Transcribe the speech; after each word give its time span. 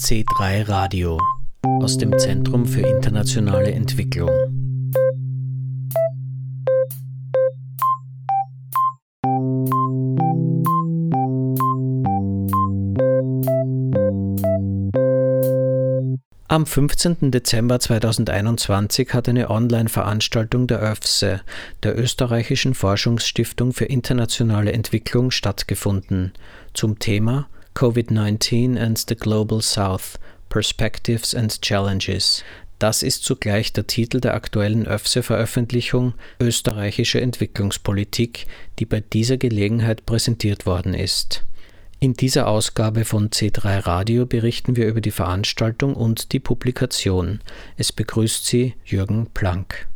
C3 0.00 0.68
Radio 0.68 1.20
aus 1.64 1.98
dem 1.98 2.16
Zentrum 2.18 2.66
für 2.66 2.82
internationale 2.82 3.72
Entwicklung. 3.72 4.30
Am 16.46 16.64
15. 16.64 17.30
Dezember 17.32 17.80
2021 17.80 19.12
hat 19.12 19.28
eine 19.28 19.50
Online-Veranstaltung 19.50 20.68
der 20.68 20.80
ÖFSE, 20.80 21.40
der 21.82 21.98
Österreichischen 21.98 22.74
Forschungsstiftung 22.74 23.72
für 23.72 23.86
internationale 23.86 24.72
Entwicklung, 24.72 25.32
stattgefunden 25.32 26.32
zum 26.72 26.98
Thema 27.00 27.48
COVID-19 27.78 28.76
and 28.76 28.98
the 28.98 29.14
Global 29.14 29.62
South 29.62 30.18
Perspectives 30.48 31.32
and 31.32 31.62
Challenges. 31.62 32.42
Das 32.80 33.04
ist 33.04 33.22
zugleich 33.22 33.72
der 33.72 33.86
Titel 33.86 34.18
der 34.18 34.34
aktuellen 34.34 34.84
ÖFSE-Veröffentlichung 34.84 36.14
Österreichische 36.40 37.20
Entwicklungspolitik, 37.20 38.48
die 38.80 38.84
bei 38.84 38.98
dieser 38.98 39.36
Gelegenheit 39.36 40.06
präsentiert 40.06 40.66
worden 40.66 40.92
ist. 40.92 41.44
In 42.00 42.14
dieser 42.14 42.48
Ausgabe 42.48 43.04
von 43.04 43.30
C3 43.30 43.86
Radio 43.86 44.26
berichten 44.26 44.74
wir 44.74 44.88
über 44.88 45.00
die 45.00 45.12
Veranstaltung 45.12 45.94
und 45.94 46.32
die 46.32 46.40
Publikation. 46.40 47.38
Es 47.76 47.92
begrüßt 47.92 48.44
Sie 48.44 48.74
Jürgen 48.84 49.28
Planck. 49.34 49.86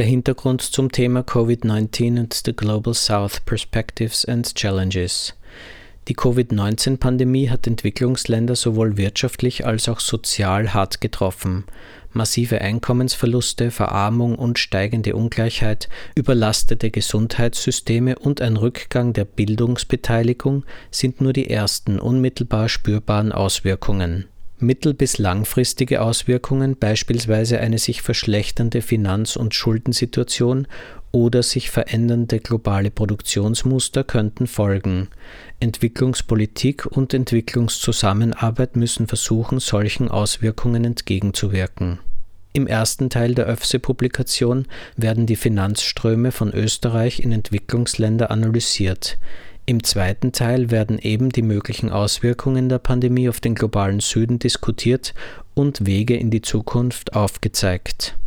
Der 0.00 0.06
Hintergrund 0.06 0.62
zum 0.62 0.90
Thema 0.90 1.20
Covid-19 1.20 2.20
und 2.20 2.32
the 2.32 2.56
Global 2.56 2.94
South 2.94 3.40
Perspectives 3.40 4.24
and 4.24 4.54
Challenges. 4.54 5.34
Die 6.08 6.14
Covid-19-Pandemie 6.14 7.50
hat 7.50 7.66
Entwicklungsländer 7.66 8.56
sowohl 8.56 8.96
wirtschaftlich 8.96 9.66
als 9.66 9.90
auch 9.90 10.00
sozial 10.00 10.72
hart 10.72 11.02
getroffen. 11.02 11.64
Massive 12.14 12.62
Einkommensverluste, 12.62 13.70
Verarmung 13.70 14.36
und 14.36 14.58
steigende 14.58 15.14
Ungleichheit, 15.14 15.90
überlastete 16.14 16.90
Gesundheitssysteme 16.90 18.18
und 18.18 18.40
ein 18.40 18.56
Rückgang 18.56 19.12
der 19.12 19.26
Bildungsbeteiligung 19.26 20.64
sind 20.90 21.20
nur 21.20 21.34
die 21.34 21.50
ersten 21.50 22.00
unmittelbar 22.00 22.70
spürbaren 22.70 23.32
Auswirkungen. 23.32 24.28
Mittel- 24.60 24.94
bis 24.94 25.18
langfristige 25.18 26.02
Auswirkungen, 26.02 26.76
beispielsweise 26.76 27.60
eine 27.60 27.78
sich 27.78 28.02
verschlechternde 28.02 28.82
Finanz- 28.82 29.36
und 29.36 29.54
Schuldensituation 29.54 30.66
oder 31.12 31.42
sich 31.42 31.70
verändernde 31.70 32.38
globale 32.40 32.90
Produktionsmuster 32.90 34.04
könnten 34.04 34.46
folgen. 34.46 35.08
Entwicklungspolitik 35.58 36.86
und 36.86 37.12
Entwicklungszusammenarbeit 37.14 38.76
müssen 38.76 39.06
versuchen, 39.06 39.58
solchen 39.58 40.08
Auswirkungen 40.08 40.84
entgegenzuwirken. 40.84 41.98
Im 42.52 42.66
ersten 42.66 43.10
Teil 43.10 43.34
der 43.34 43.48
ÖFSE-Publikation 43.48 44.66
werden 44.96 45.26
die 45.26 45.36
Finanzströme 45.36 46.32
von 46.32 46.52
Österreich 46.52 47.20
in 47.20 47.30
Entwicklungsländer 47.30 48.30
analysiert. 48.30 49.18
Im 49.70 49.84
zweiten 49.84 50.32
Teil 50.32 50.72
werden 50.72 50.98
eben 50.98 51.30
die 51.30 51.42
möglichen 51.42 51.90
Auswirkungen 51.90 52.68
der 52.68 52.80
Pandemie 52.80 53.28
auf 53.28 53.38
den 53.38 53.54
globalen 53.54 54.00
Süden 54.00 54.40
diskutiert 54.40 55.14
und 55.54 55.86
Wege 55.86 56.16
in 56.16 56.32
die 56.32 56.42
Zukunft 56.42 57.14
aufgezeigt. 57.14 58.18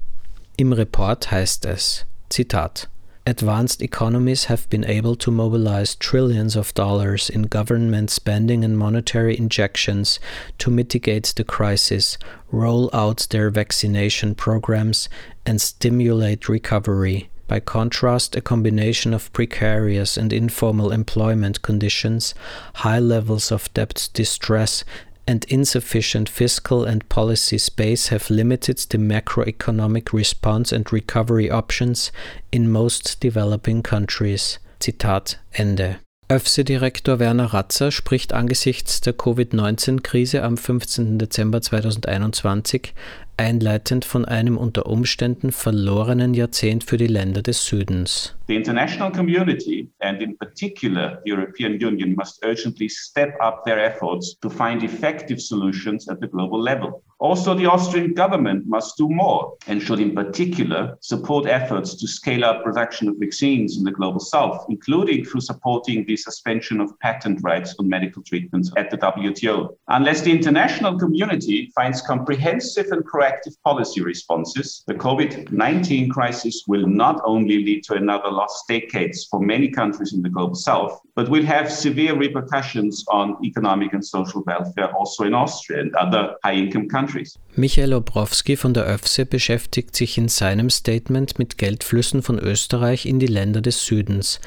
Im 0.55 0.71
Report 0.71 1.31
heißt 1.31 1.65
es, 1.65 2.05
Zitat, 2.29 2.87
Advanced 3.27 3.81
economies 3.81 4.47
have 4.47 4.69
been 4.69 4.85
able 4.85 5.17
to 5.17 5.31
mobilize 5.31 5.97
trillions 5.99 6.55
of 6.55 6.71
dollars 6.71 7.29
in 7.29 7.49
government 7.49 8.09
spending 8.09 8.63
and 8.63 8.77
monetary 8.77 9.35
injections 9.35 10.21
to 10.59 10.71
mitigate 10.71 11.33
the 11.35 11.43
crisis, 11.43 12.17
roll 12.53 12.89
out 12.93 13.27
their 13.31 13.53
vaccination 13.53 14.33
programs, 14.33 15.09
and 15.45 15.59
stimulate 15.59 16.47
recovery. 16.47 17.29
By 17.47 17.59
contrast, 17.59 18.35
a 18.35 18.41
combination 18.41 19.13
of 19.13 19.31
precarious 19.33 20.17
and 20.17 20.31
informal 20.31 20.91
employment 20.91 21.61
conditions, 21.61 22.33
high 22.75 22.99
levels 22.99 23.51
of 23.51 23.73
debt 23.73 24.09
distress, 24.13 24.83
and 25.27 25.45
insufficient 25.45 26.29
fiscal 26.29 26.83
and 26.83 27.07
policy 27.09 27.57
space 27.57 28.07
have 28.07 28.29
limited 28.29 28.77
the 28.89 28.97
macroeconomic 28.97 30.13
response 30.13 30.71
and 30.71 30.91
recovery 30.91 31.49
options 31.49 32.11
in 32.51 32.71
most 32.71 33.19
developing 33.19 33.81
countries. 33.81 34.59
Zitat 34.81 35.37
Ende. 35.53 35.99
ÖFSE-Direktor 36.29 37.19
Werner 37.19 37.53
Raza 37.53 37.91
spricht 37.91 38.33
angesichts 38.33 39.01
der 39.01 39.13
Covid-19-Krise 39.13 40.41
am 40.41 40.57
15. 40.57 41.19
Dezember 41.19 41.61
2021 41.61 42.93
einleitend 43.37 44.05
von 44.05 44.25
einem 44.25 44.57
unter 44.57 44.85
Umständen 44.85 45.51
verlorenen 45.51 46.33
Jahrzehnt 46.33 46.83
für 46.83 46.97
die 46.97 47.07
Länder 47.07 47.41
des 47.41 47.65
Südens. 47.65 48.35
The 48.47 48.55
international 48.55 49.11
community 49.11 49.89
and 49.99 50.21
in 50.21 50.37
particular 50.37 51.21
the 51.23 51.31
European 51.31 51.73
Union 51.73 52.15
must 52.15 52.43
urgently 52.43 52.89
step 52.89 53.35
up 53.39 53.63
their 53.65 53.77
efforts 53.77 54.37
to 54.41 54.49
find 54.49 54.83
effective 54.83 55.39
solutions 55.39 56.09
at 56.09 56.19
the 56.19 56.27
global 56.27 56.61
level. 56.61 57.01
Also, 57.23 57.53
the 57.55 57.67
Austrian 57.67 58.13
government 58.13 58.67
must 58.67 58.97
do 58.97 59.07
more 59.07 59.53
and 59.67 59.81
should, 59.81 60.01
in 60.01 60.13
particular, 60.13 60.97
support 60.99 61.47
efforts 61.47 61.95
to 61.95 62.05
scale 62.05 62.43
up 62.43 62.65
production 62.65 63.07
of 63.07 63.15
vaccines 63.17 63.77
in 63.77 63.85
the 63.85 63.91
global 63.91 64.19
south, 64.19 64.65
including 64.67 65.23
through 65.23 65.39
supporting 65.39 66.05
the 66.05 66.17
suspension 66.17 66.81
of 66.81 66.99
patent 66.99 67.39
rights 67.41 67.75
on 67.79 67.87
medical 67.87 68.21
treatments 68.23 68.73
at 68.75 68.91
the 68.91 68.97
WTO. 68.97 69.69
Unless 69.87 70.23
the 70.23 70.31
international 70.33 70.99
community 70.99 71.71
finds 71.73 72.01
comprehensive 72.01 72.87
and 72.91 73.05
proactive 73.23 73.55
policy 73.63 74.01
responses, 74.01 74.83
the 74.87 74.93
COVID 74.93 75.51
19 75.51 76.09
crisis 76.09 76.63
will 76.67 76.87
not 76.87 77.21
only 77.25 77.63
lead 77.63 77.83
to 77.83 77.93
another 77.93 78.29
lost 78.29 78.67
decades 78.67 79.27
for 79.29 79.39
many 79.39 79.69
countries 79.69 80.13
in 80.13 80.21
the 80.21 80.29
global 80.29 80.55
south, 80.55 80.99
but 81.15 81.29
will 81.29 81.45
have 81.45 81.71
severe 81.71 82.15
repercussions 82.15 83.03
on 83.07 83.37
economic 83.43 83.93
and 83.93 84.05
social 84.05 84.43
welfare 84.45 84.93
also 84.95 85.23
in 85.23 85.33
Austria 85.33 85.81
and 85.81 85.95
other 85.95 86.35
high 86.43 86.55
income 86.55 86.87
countries. 86.87 87.37
Michael 87.55 87.93
Obrovsky 87.93 88.55
von 88.55 88.73
der 88.73 88.87
ÖFSE 88.87 89.25
beschäftigt 89.25 89.95
sich 89.95 90.17
in 90.17 90.27
seinem 90.27 90.69
Statement 90.69 91.37
mit 91.39 91.57
Geldflüssen 91.57 92.21
von 92.21 92.39
Österreich 92.39 93.05
in 93.05 93.19
die 93.19 93.27
Länder 93.27 93.61
des 93.61 93.85
Südens. 93.85 94.39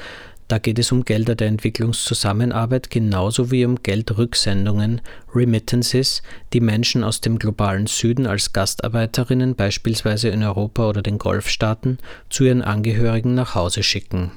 Da 0.47 0.59
geht 0.59 0.79
es 0.79 0.93
um 0.93 1.03
Gelder 1.03 1.35
der 1.35 1.47
Entwicklungszusammenarbeit 1.47 2.89
genauso 2.89 3.51
wie 3.51 3.65
um 3.65 3.83
Geldrücksendungen, 3.83 5.01
Remittances, 5.35 6.21
die 6.53 6.61
Menschen 6.61 7.03
aus 7.03 7.19
dem 7.19 7.37
globalen 7.37 7.87
Süden 7.87 8.25
als 8.25 8.53
Gastarbeiterinnen 8.53 9.55
beispielsweise 9.55 10.29
in 10.29 10.43
Europa 10.43 10.87
oder 10.87 11.01
den 11.01 11.17
Golfstaaten 11.17 11.97
zu 12.29 12.45
ihren 12.45 12.61
Angehörigen 12.61 13.35
nach 13.35 13.55
Hause 13.55 13.83
schicken. 13.83 14.31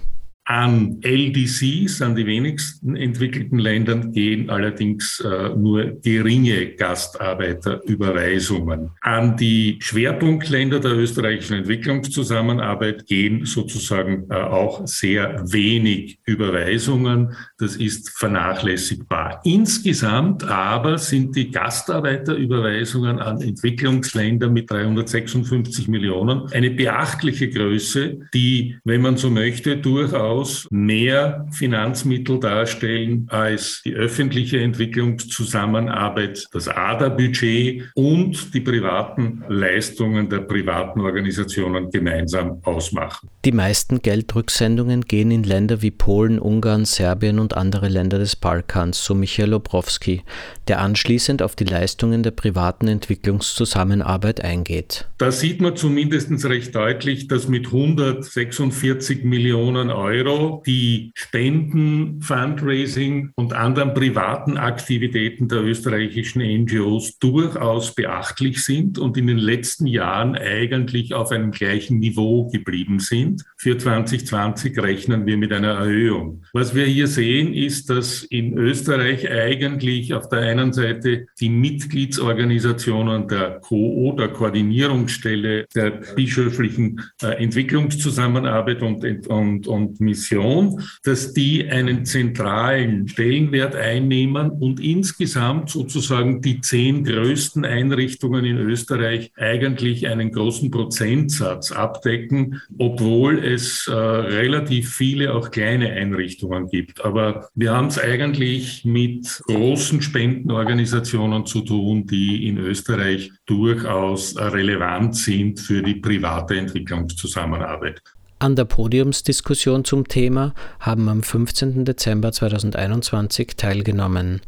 An 0.44 1.00
LDCs, 1.02 2.02
an 2.02 2.14
die 2.16 2.26
wenigsten 2.26 2.96
entwickelten 2.96 3.60
Ländern, 3.60 4.12
gehen 4.12 4.50
allerdings 4.50 5.20
äh, 5.20 5.50
nur 5.50 6.00
geringe 6.02 6.74
Gastarbeiterüberweisungen. 6.74 8.90
An 9.00 9.36
die 9.36 9.78
Schwerpunktländer 9.80 10.80
der 10.80 10.96
österreichischen 10.96 11.58
Entwicklungszusammenarbeit 11.58 13.06
gehen 13.06 13.44
sozusagen 13.44 14.26
äh, 14.30 14.34
auch 14.34 14.84
sehr 14.88 15.40
wenig 15.52 16.18
Überweisungen. 16.24 17.36
Das 17.58 17.76
ist 17.76 18.10
vernachlässigbar. 18.18 19.40
Insgesamt 19.44 20.42
aber 20.42 20.98
sind 20.98 21.36
die 21.36 21.52
Gastarbeiterüberweisungen 21.52 23.20
an 23.20 23.40
Entwicklungsländer 23.40 24.48
mit 24.48 24.68
356 24.70 25.86
Millionen 25.86 26.50
eine 26.52 26.70
beachtliche 26.70 27.50
Größe, 27.50 28.18
die, 28.34 28.76
wenn 28.84 29.02
man 29.02 29.16
so 29.16 29.30
möchte, 29.30 29.76
durchaus 29.76 30.29
durchaus 30.30 30.68
mehr 30.70 31.46
Finanzmittel 31.50 32.38
darstellen 32.40 33.26
als 33.30 33.82
die 33.84 33.94
öffentliche 33.94 34.60
Entwicklungszusammenarbeit, 34.60 36.46
das 36.52 36.68
ADA-Budget 36.68 37.90
und 37.94 38.54
die 38.54 38.60
privaten 38.60 39.42
Leistungen 39.48 40.28
der 40.28 40.40
privaten 40.40 41.00
Organisationen 41.00 41.90
gemeinsam 41.90 42.60
ausmachen. 42.62 43.28
Die 43.44 43.52
meisten 43.52 44.02
Geldrücksendungen 44.02 45.02
gehen 45.02 45.30
in 45.30 45.42
Länder 45.42 45.82
wie 45.82 45.90
Polen, 45.90 46.38
Ungarn, 46.38 46.84
Serbien 46.84 47.38
und 47.38 47.56
andere 47.56 47.88
Länder 47.88 48.18
des 48.18 48.36
Balkans, 48.36 49.04
so 49.04 49.14
Michael 49.14 49.54
Obrowski, 49.54 50.22
der 50.68 50.80
anschließend 50.80 51.42
auf 51.42 51.56
die 51.56 51.64
Leistungen 51.64 52.22
der 52.22 52.30
privaten 52.30 52.86
Entwicklungszusammenarbeit 52.86 54.42
eingeht. 54.42 55.08
Da 55.18 55.32
sieht 55.32 55.60
man 55.60 55.76
zumindest 55.76 56.30
recht 56.44 56.74
deutlich, 56.74 57.28
dass 57.28 57.48
mit 57.48 57.66
146 57.66 59.24
Millionen 59.24 59.90
Euro 59.90 60.19
Euro 60.20 60.62
die 60.66 61.12
Spenden, 61.14 62.20
Fundraising 62.20 63.30
und 63.36 63.52
anderen 63.52 63.94
privaten 63.94 64.56
Aktivitäten 64.56 65.48
der 65.48 65.62
österreichischen 65.62 66.42
NGOs 66.42 67.18
durchaus 67.18 67.94
beachtlich 67.94 68.62
sind 68.62 68.98
und 68.98 69.16
in 69.16 69.26
den 69.26 69.38
letzten 69.38 69.86
Jahren 69.86 70.36
eigentlich 70.36 71.14
auf 71.14 71.30
einem 71.30 71.50
gleichen 71.50 71.98
Niveau 71.98 72.48
geblieben 72.48 72.98
sind. 72.98 73.44
Für 73.56 73.78
2020 73.78 74.78
rechnen 74.78 75.26
wir 75.26 75.36
mit 75.36 75.52
einer 75.52 75.74
Erhöhung. 75.74 76.42
Was 76.52 76.74
wir 76.74 76.86
hier 76.86 77.06
sehen, 77.06 77.54
ist, 77.54 77.90
dass 77.90 78.22
in 78.24 78.56
Österreich 78.58 79.30
eigentlich 79.30 80.14
auf 80.14 80.28
der 80.28 80.40
einen 80.40 80.72
Seite 80.72 81.26
die 81.40 81.48
Mitgliedsorganisationen 81.48 83.28
der 83.28 83.60
KO, 83.60 84.14
der 84.18 84.28
Koordinierungsstelle 84.28 85.66
der 85.74 85.90
bischöflichen 86.14 87.00
äh, 87.22 87.42
Entwicklungszusammenarbeit 87.42 88.82
und, 88.82 89.26
und, 89.28 89.66
und 89.66 90.00
Mission, 90.10 90.82
dass 91.04 91.32
die 91.32 91.68
einen 91.68 92.04
zentralen 92.04 93.08
Stellenwert 93.08 93.76
einnehmen 93.76 94.50
und 94.50 94.80
insgesamt 94.80 95.70
sozusagen 95.70 96.42
die 96.42 96.60
zehn 96.60 97.04
größten 97.04 97.64
Einrichtungen 97.64 98.44
in 98.44 98.58
Österreich 98.58 99.32
eigentlich 99.36 100.08
einen 100.08 100.32
großen 100.32 100.70
Prozentsatz 100.70 101.70
abdecken, 101.72 102.60
obwohl 102.78 103.38
es 103.38 103.86
äh, 103.86 103.92
relativ 103.92 104.94
viele 104.94 105.34
auch 105.34 105.50
kleine 105.50 105.90
Einrichtungen 105.92 106.68
gibt. 106.68 107.04
Aber 107.04 107.48
wir 107.54 107.72
haben 107.72 107.88
es 107.88 107.98
eigentlich 107.98 108.84
mit 108.84 109.26
großen 109.46 110.02
Spendenorganisationen 110.02 111.46
zu 111.46 111.60
tun, 111.60 112.06
die 112.06 112.48
in 112.48 112.58
Österreich 112.58 113.30
durchaus 113.46 114.36
relevant 114.36 115.16
sind 115.16 115.60
für 115.60 115.82
die 115.82 115.94
private 115.94 116.56
Entwicklungszusammenarbeit. 116.56 118.02
An 118.42 118.56
der 118.56 118.64
Podiumsdiskussion 118.64 119.84
zum 119.84 120.08
Thema 120.08 120.54
haben 120.80 121.10
am 121.10 121.22
15. 121.22 121.84
Dezember 121.84 122.32
2021 122.32 123.48
teilgenommen 123.54 124.40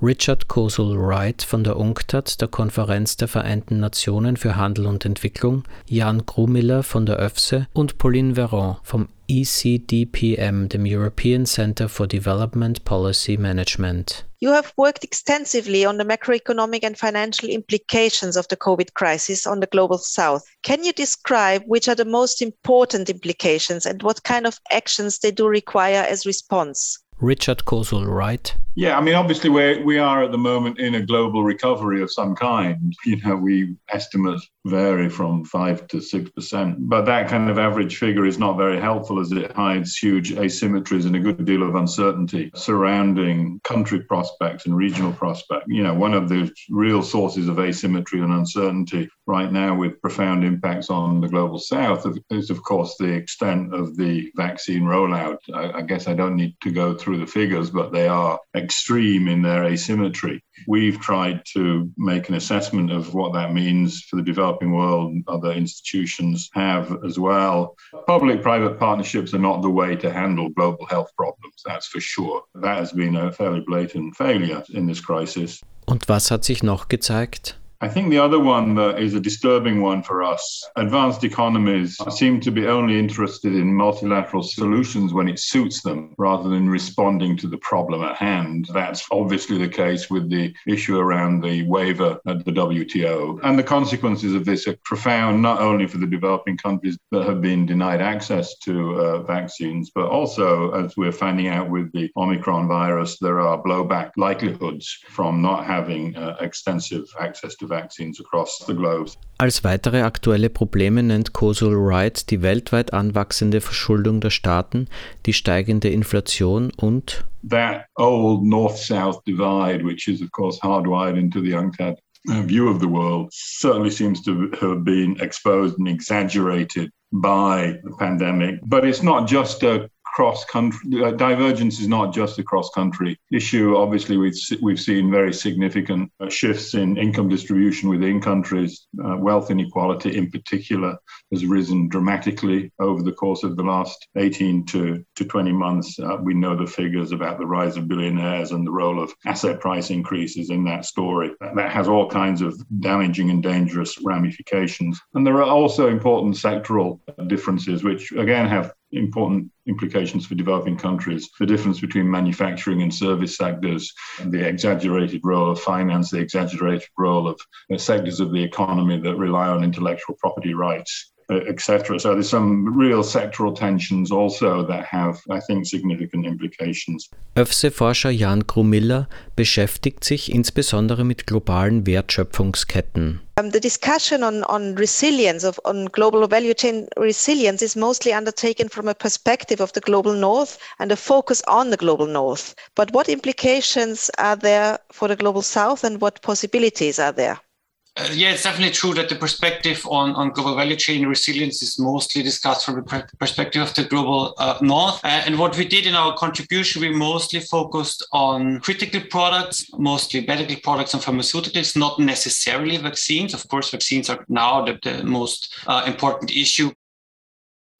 Richard 0.00 0.46
Kosul 0.46 0.96
Wright 0.96 1.42
von 1.42 1.64
der 1.64 1.76
UNCTAD, 1.76 2.40
der 2.40 2.46
Konferenz 2.46 3.16
der 3.16 3.26
Vereinten 3.26 3.80
Nationen 3.80 4.36
für 4.36 4.54
Handel 4.54 4.86
und 4.86 5.04
Entwicklung, 5.04 5.64
Jan 5.88 6.26
Grumiller 6.26 6.84
von 6.84 7.06
der 7.06 7.20
ÖFSE 7.20 7.66
und 7.72 7.98
Pauline 7.98 8.36
Veron 8.36 8.76
vom 8.84 9.08
ECDPM, 9.30 10.68
the 10.70 10.88
European 10.88 11.46
Center 11.46 11.86
for 11.86 12.04
Development 12.04 12.84
Policy 12.84 13.36
Management. 13.36 14.24
You 14.40 14.50
have 14.50 14.72
worked 14.76 15.04
extensively 15.04 15.84
on 15.84 15.98
the 15.98 16.04
macroeconomic 16.04 16.80
and 16.82 16.98
financial 16.98 17.48
implications 17.48 18.36
of 18.36 18.48
the 18.48 18.56
COVID 18.56 18.94
crisis 18.94 19.46
on 19.46 19.60
the 19.60 19.68
global 19.68 19.98
south. 19.98 20.42
Can 20.64 20.82
you 20.82 20.92
describe 20.92 21.62
which 21.66 21.86
are 21.86 21.94
the 21.94 22.04
most 22.04 22.42
important 22.42 23.08
implications 23.08 23.86
and 23.86 24.02
what 24.02 24.24
kind 24.24 24.48
of 24.48 24.58
actions 24.72 25.20
they 25.20 25.30
do 25.30 25.46
require 25.46 26.04
as 26.08 26.26
response? 26.26 26.98
Richard 27.20 27.64
Kozul-Wright? 27.64 28.56
Yeah, 28.76 28.96
I 28.96 29.00
mean, 29.00 29.14
obviously, 29.14 29.50
we 29.50 29.82
we 29.82 29.98
are 29.98 30.22
at 30.22 30.30
the 30.30 30.38
moment 30.38 30.78
in 30.78 30.94
a 30.94 31.04
global 31.04 31.42
recovery 31.42 32.02
of 32.02 32.12
some 32.12 32.36
kind. 32.36 32.94
You 33.04 33.16
know, 33.22 33.34
we 33.34 33.74
estimate 33.88 34.40
vary 34.64 35.08
from 35.08 35.44
five 35.44 35.88
to 35.88 36.00
six 36.00 36.30
percent, 36.30 36.76
but 36.88 37.04
that 37.06 37.28
kind 37.28 37.50
of 37.50 37.58
average 37.58 37.96
figure 37.96 38.26
is 38.26 38.38
not 38.38 38.56
very 38.56 38.80
helpful 38.80 39.18
as 39.18 39.32
it 39.32 39.50
hides 39.52 39.96
huge 39.96 40.32
asymmetries 40.32 41.04
and 41.04 41.16
a 41.16 41.20
good 41.20 41.44
deal 41.44 41.64
of 41.64 41.74
uncertainty 41.74 42.52
surrounding 42.54 43.60
country 43.64 44.00
prospects 44.04 44.66
and 44.66 44.76
regional 44.76 45.12
prospects. 45.12 45.66
You 45.66 45.82
know, 45.82 45.94
one 45.94 46.14
of 46.14 46.28
the 46.28 46.50
real 46.70 47.02
sources 47.02 47.48
of 47.48 47.58
asymmetry 47.58 48.20
and 48.20 48.32
uncertainty 48.32 49.08
right 49.26 49.50
now, 49.50 49.74
with 49.74 50.00
profound 50.00 50.44
impacts 50.44 50.90
on 50.90 51.20
the 51.20 51.28
global 51.28 51.58
south, 51.58 52.06
is 52.30 52.50
of 52.50 52.62
course 52.62 52.94
the 52.98 53.12
extent 53.12 53.74
of 53.74 53.96
the 53.96 54.30
vaccine 54.36 54.84
rollout. 54.84 55.38
I, 55.52 55.78
I 55.78 55.82
guess 55.82 56.06
I 56.06 56.14
don't 56.14 56.36
need 56.36 56.54
to 56.62 56.70
go 56.70 56.94
through 56.94 57.09
the 57.16 57.26
figures, 57.26 57.70
but 57.70 57.92
they 57.92 58.08
are 58.08 58.38
extreme 58.56 59.28
in 59.28 59.42
their 59.42 59.64
asymmetry. 59.64 60.42
We've 60.66 61.00
tried 61.00 61.42
to 61.54 61.90
make 61.96 62.28
an 62.28 62.34
assessment 62.34 62.90
of 62.90 63.14
what 63.14 63.32
that 63.32 63.52
means 63.52 64.02
for 64.02 64.16
the 64.16 64.22
developing 64.22 64.72
world. 64.72 65.14
Other 65.26 65.52
institutions 65.52 66.50
have 66.52 66.96
as 67.04 67.18
well. 67.18 67.76
Public 68.06 68.42
private 68.42 68.78
partnerships 68.78 69.32
are 69.34 69.38
not 69.38 69.62
the 69.62 69.70
way 69.70 69.96
to 69.96 70.12
handle 70.12 70.50
global 70.50 70.86
health 70.86 71.10
problems, 71.16 71.62
that's 71.64 71.86
for 71.86 72.00
sure. 72.00 72.42
That 72.54 72.78
has 72.78 72.92
been 72.92 73.16
a 73.16 73.32
fairly 73.32 73.60
blatant 73.60 74.16
failure 74.16 74.62
in 74.70 74.86
this 74.86 75.00
crisis. 75.00 75.60
Und 75.86 76.08
was 76.08 76.30
hat 76.30 76.44
sich 76.44 76.62
noch 76.62 76.88
gezeigt? 76.88 77.58
I 77.82 77.88
think 77.88 78.10
the 78.10 78.18
other 78.18 78.38
one 78.38 78.74
that 78.74 79.00
is 79.00 79.14
a 79.14 79.20
disturbing 79.20 79.80
one 79.80 80.02
for 80.02 80.22
us 80.22 80.68
advanced 80.76 81.24
economies 81.24 81.96
seem 82.10 82.38
to 82.40 82.50
be 82.50 82.66
only 82.66 82.98
interested 82.98 83.54
in 83.54 83.72
multilateral 83.72 84.42
solutions 84.42 85.14
when 85.14 85.28
it 85.28 85.38
suits 85.38 85.80
them 85.80 86.14
rather 86.18 86.50
than 86.50 86.68
responding 86.68 87.38
to 87.38 87.46
the 87.46 87.56
problem 87.56 88.02
at 88.02 88.16
hand. 88.16 88.68
That's 88.74 89.06
obviously 89.10 89.56
the 89.56 89.68
case 89.68 90.10
with 90.10 90.28
the 90.28 90.52
issue 90.66 90.98
around 90.98 91.42
the 91.42 91.62
waiver 91.62 92.20
at 92.26 92.44
the 92.44 92.52
WTO. 92.52 93.40
And 93.42 93.58
the 93.58 93.62
consequences 93.62 94.34
of 94.34 94.44
this 94.44 94.68
are 94.68 94.76
profound, 94.84 95.40
not 95.40 95.62
only 95.62 95.86
for 95.86 95.96
the 95.96 96.06
developing 96.06 96.58
countries 96.58 96.98
that 97.12 97.24
have 97.24 97.40
been 97.40 97.64
denied 97.64 98.02
access 98.02 98.58
to 98.58 99.00
uh, 99.00 99.22
vaccines, 99.22 99.90
but 99.94 100.04
also, 100.04 100.70
as 100.72 100.98
we're 100.98 101.12
finding 101.12 101.48
out 101.48 101.70
with 101.70 101.90
the 101.92 102.10
Omicron 102.14 102.68
virus, 102.68 103.18
there 103.20 103.40
are 103.40 103.62
blowback 103.62 104.10
likelihoods 104.18 104.98
from 105.08 105.40
not 105.40 105.64
having 105.64 106.14
uh, 106.14 106.36
extensive 106.40 107.06
access 107.18 107.54
to 107.56 107.69
Als 109.38 109.64
weitere 109.64 110.02
aktuelle 110.02 110.50
Probleme 110.50 111.02
nennt 111.02 111.32
Kosul 111.32 111.74
Wright 111.74 112.30
die 112.30 112.42
weltweit 112.42 112.92
anwachsende 112.92 113.60
Verschuldung 113.60 114.20
der 114.20 114.30
Staaten, 114.30 114.88
die 115.26 115.32
steigende 115.32 115.88
Inflation 115.88 116.72
und 116.76 117.24
that 117.48 117.86
old 117.96 118.42
north-south 118.42 119.22
divide, 119.24 119.84
which 119.84 120.08
is 120.08 120.20
of 120.20 120.30
course 120.32 120.58
hardwired 120.60 121.16
into 121.16 121.40
the 121.40 121.54
UNCTAD 121.54 121.98
uh, 122.28 122.42
view 122.42 122.68
of 122.68 122.80
the 122.80 122.88
world, 122.88 123.30
certainly 123.32 123.90
seems 123.90 124.22
to 124.22 124.50
have 124.60 124.84
been 124.84 125.16
exposed 125.20 125.78
and 125.78 125.88
exaggerated 125.88 126.90
by 127.12 127.78
the 127.82 127.96
pandemic. 127.98 128.60
But 128.66 128.84
it's 128.84 129.02
not 129.02 129.26
just 129.26 129.62
a 129.62 129.88
cross 130.14 130.44
country 130.44 131.04
uh, 131.04 131.12
divergence 131.12 131.80
is 131.80 131.88
not 131.88 132.12
just 132.12 132.38
a 132.38 132.42
cross 132.42 132.70
country 132.70 133.18
issue. 133.32 133.76
Obviously 133.76 134.16
we've 134.16 134.36
we've 134.60 134.80
seen 134.80 135.10
very 135.10 135.32
significant 135.32 136.10
uh, 136.20 136.28
shifts 136.28 136.74
in 136.74 136.96
income 136.96 137.28
distribution 137.28 137.88
within 137.88 138.20
countries. 138.20 138.86
Uh, 139.04 139.16
wealth 139.16 139.50
inequality 139.50 140.16
in 140.16 140.30
particular 140.30 140.96
has 141.32 141.46
risen 141.46 141.88
dramatically 141.88 142.72
over 142.80 143.02
the 143.02 143.12
course 143.12 143.42
of 143.42 143.56
the 143.56 143.62
last 143.62 144.08
18 144.16 144.66
to, 144.66 145.04
to 145.16 145.24
20 145.24 145.52
months. 145.52 145.98
Uh, 145.98 146.16
we 146.20 146.34
know 146.34 146.56
the 146.56 146.66
figures 146.66 147.12
about 147.12 147.38
the 147.38 147.46
rise 147.46 147.76
of 147.76 147.88
billionaires 147.88 148.50
and 148.50 148.66
the 148.66 148.70
role 148.70 149.02
of 149.02 149.12
asset 149.26 149.60
price 149.60 149.90
increases 149.90 150.50
in 150.50 150.64
that 150.64 150.84
story. 150.84 151.30
That 151.54 151.70
has 151.70 151.88
all 151.88 152.08
kinds 152.08 152.42
of 152.42 152.60
damaging 152.80 153.30
and 153.30 153.42
dangerous 153.42 153.96
ramifications. 154.02 155.00
And 155.14 155.26
there 155.26 155.36
are 155.36 155.50
also 155.50 155.88
important 155.88 156.34
sectoral 156.34 157.00
differences 157.28 157.84
which 157.84 158.12
again 158.12 158.48
have 158.48 158.72
important 158.92 159.50
implications 159.66 160.26
for 160.26 160.34
developing 160.34 160.76
countries. 160.76 161.30
The 161.38 161.46
difference 161.46 161.80
between 161.80 162.10
manufacturing 162.10 162.82
and 162.82 162.92
service 162.92 163.36
sectors, 163.36 163.92
the 164.24 164.46
exaggerated 164.46 165.20
role 165.24 165.50
of 165.50 165.60
finance, 165.60 166.10
the 166.10 166.18
exaggerated 166.18 166.88
role 166.98 167.28
of 167.28 167.40
uh, 167.72 167.78
sectors 167.78 168.20
of 168.20 168.32
the 168.32 168.42
economy 168.42 168.98
that 169.00 169.16
rely 169.16 169.48
on 169.48 169.64
intellectual 169.64 170.16
property 170.20 170.54
rights 170.54 171.12
etc. 171.30 171.98
So 171.98 172.12
there's 172.12 172.28
some 172.28 172.76
real 172.76 173.02
sectoral 173.02 173.54
tensions 173.54 174.10
also 174.10 174.62
that 174.66 174.84
have, 174.84 175.20
I 175.30 175.40
think, 175.40 175.66
significant 175.66 176.26
implications. 176.26 177.08
ÖFSE-Forscher 177.36 178.10
Jan 178.10 178.46
Grumiller 178.46 179.08
beschäftigt 179.36 180.04
sich 180.04 180.32
insbesondere 180.32 181.04
mit 181.04 181.26
globalen 181.26 181.86
Wertschöpfungsketten. 181.86 183.20
Um, 183.38 183.50
the 183.52 183.60
discussion 183.60 184.22
on, 184.22 184.44
on 184.44 184.74
resilience, 184.76 185.44
of, 185.44 185.58
on 185.64 185.86
global 185.86 186.28
value 186.28 186.54
chain 186.54 186.88
resilience, 186.98 187.62
is 187.62 187.76
mostly 187.76 188.12
undertaken 188.12 188.68
from 188.68 188.88
a 188.88 188.94
perspective 188.94 189.62
of 189.62 189.72
the 189.72 189.80
global 189.80 190.12
north 190.12 190.58
and 190.78 190.92
a 190.92 190.96
focus 190.96 191.42
on 191.46 191.70
the 191.70 191.76
global 191.76 192.06
north. 192.06 192.54
But 192.74 192.92
what 192.92 193.08
implications 193.08 194.10
are 194.18 194.36
there 194.36 194.78
for 194.92 195.08
the 195.08 195.16
global 195.16 195.42
south 195.42 195.84
and 195.84 196.00
what 196.00 196.20
possibilities 196.22 196.98
are 196.98 197.12
there? 197.12 197.40
Uh, 197.96 198.08
yeah, 198.12 198.30
it's 198.30 198.44
definitely 198.44 198.72
true 198.72 198.94
that 198.94 199.08
the 199.08 199.16
perspective 199.16 199.84
on, 199.90 200.14
on 200.14 200.30
global 200.30 200.54
value 200.54 200.76
chain 200.76 201.06
resilience 201.06 201.60
is 201.60 201.78
mostly 201.78 202.22
discussed 202.22 202.64
from 202.64 202.76
the 202.76 203.06
perspective 203.18 203.60
of 203.60 203.74
the 203.74 203.82
global 203.82 204.32
uh, 204.38 204.56
north. 204.62 205.04
Uh, 205.04 205.22
and 205.26 205.36
what 205.36 205.56
we 205.58 205.64
did 205.64 205.86
in 205.86 205.94
our 205.94 206.16
contribution, 206.16 206.80
we 206.80 206.88
mostly 206.88 207.40
focused 207.40 208.06
on 208.12 208.60
critical 208.60 209.00
products, 209.10 209.66
mostly 209.76 210.24
medical 210.24 210.56
products 210.62 210.94
and 210.94 211.02
pharmaceuticals, 211.02 211.76
not 211.76 211.98
necessarily 211.98 212.76
vaccines. 212.76 213.34
Of 213.34 213.48
course, 213.48 213.70
vaccines 213.70 214.08
are 214.08 214.24
now 214.28 214.64
the, 214.64 214.78
the 214.82 215.02
most 215.02 215.52
uh, 215.66 215.82
important 215.84 216.30
issue. 216.30 216.70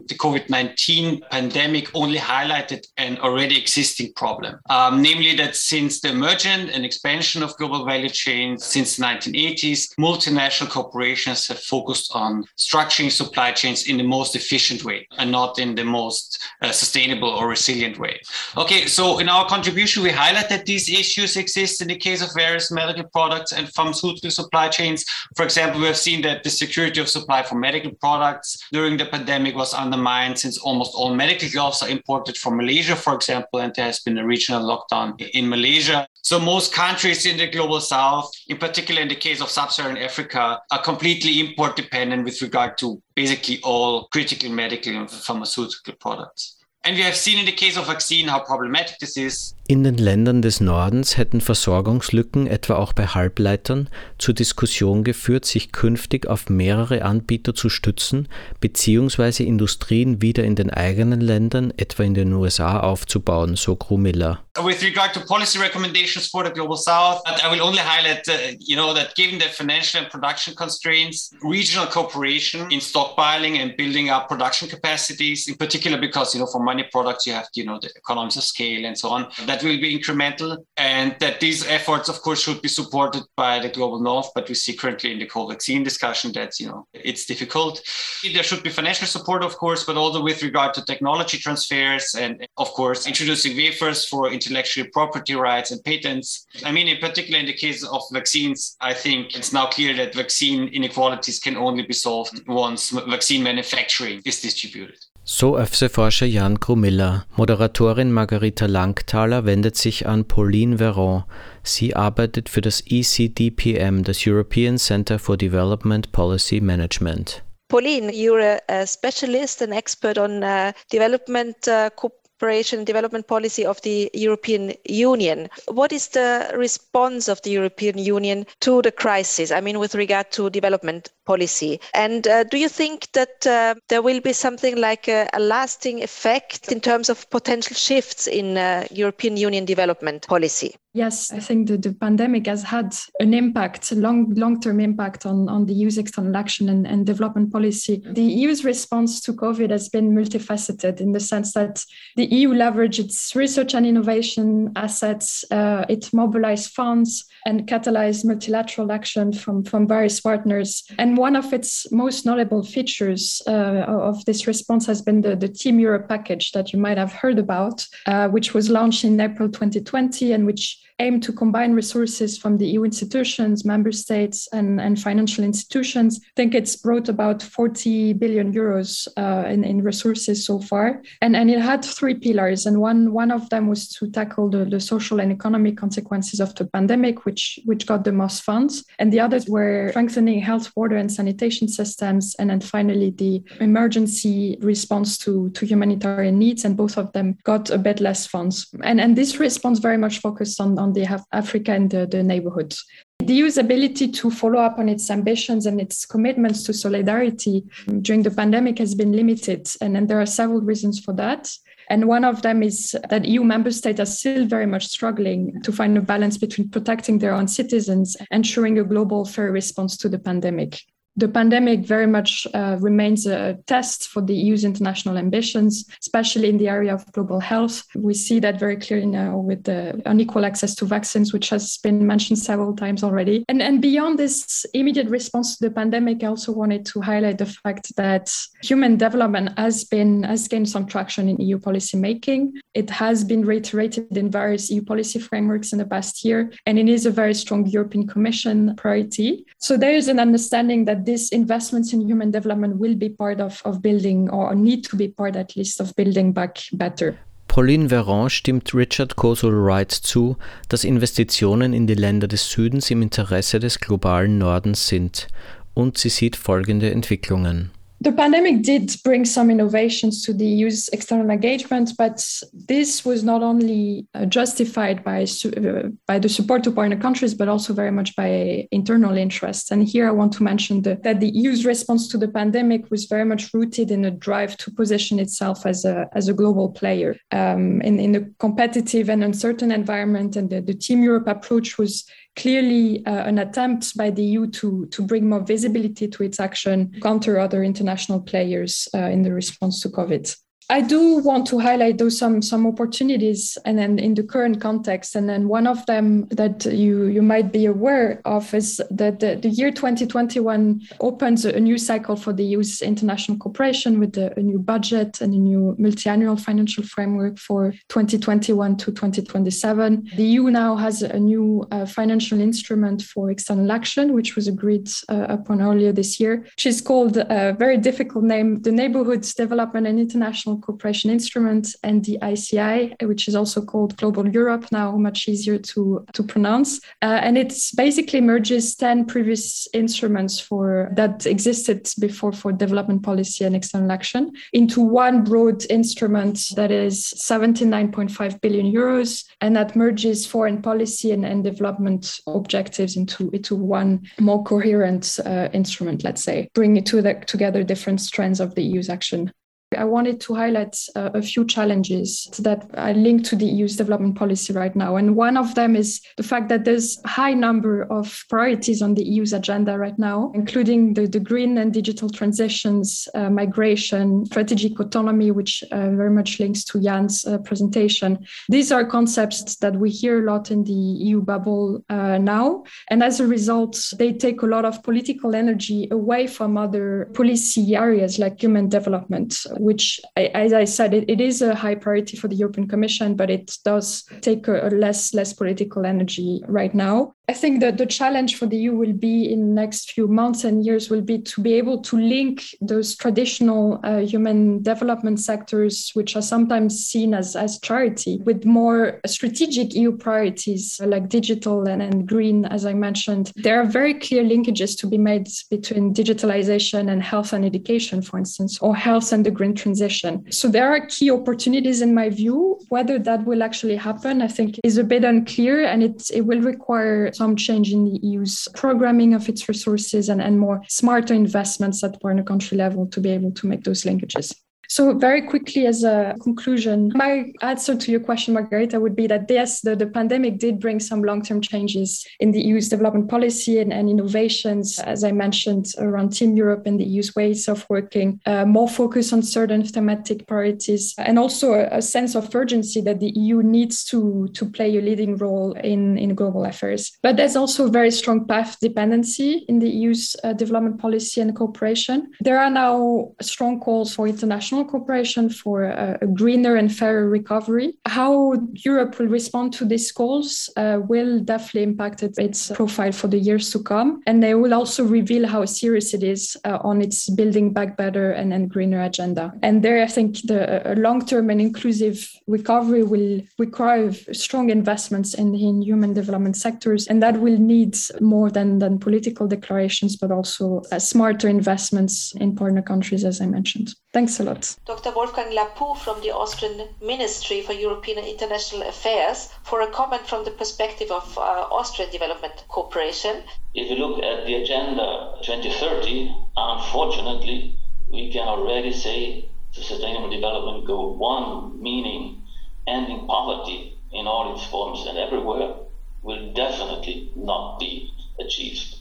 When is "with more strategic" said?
408.24-409.72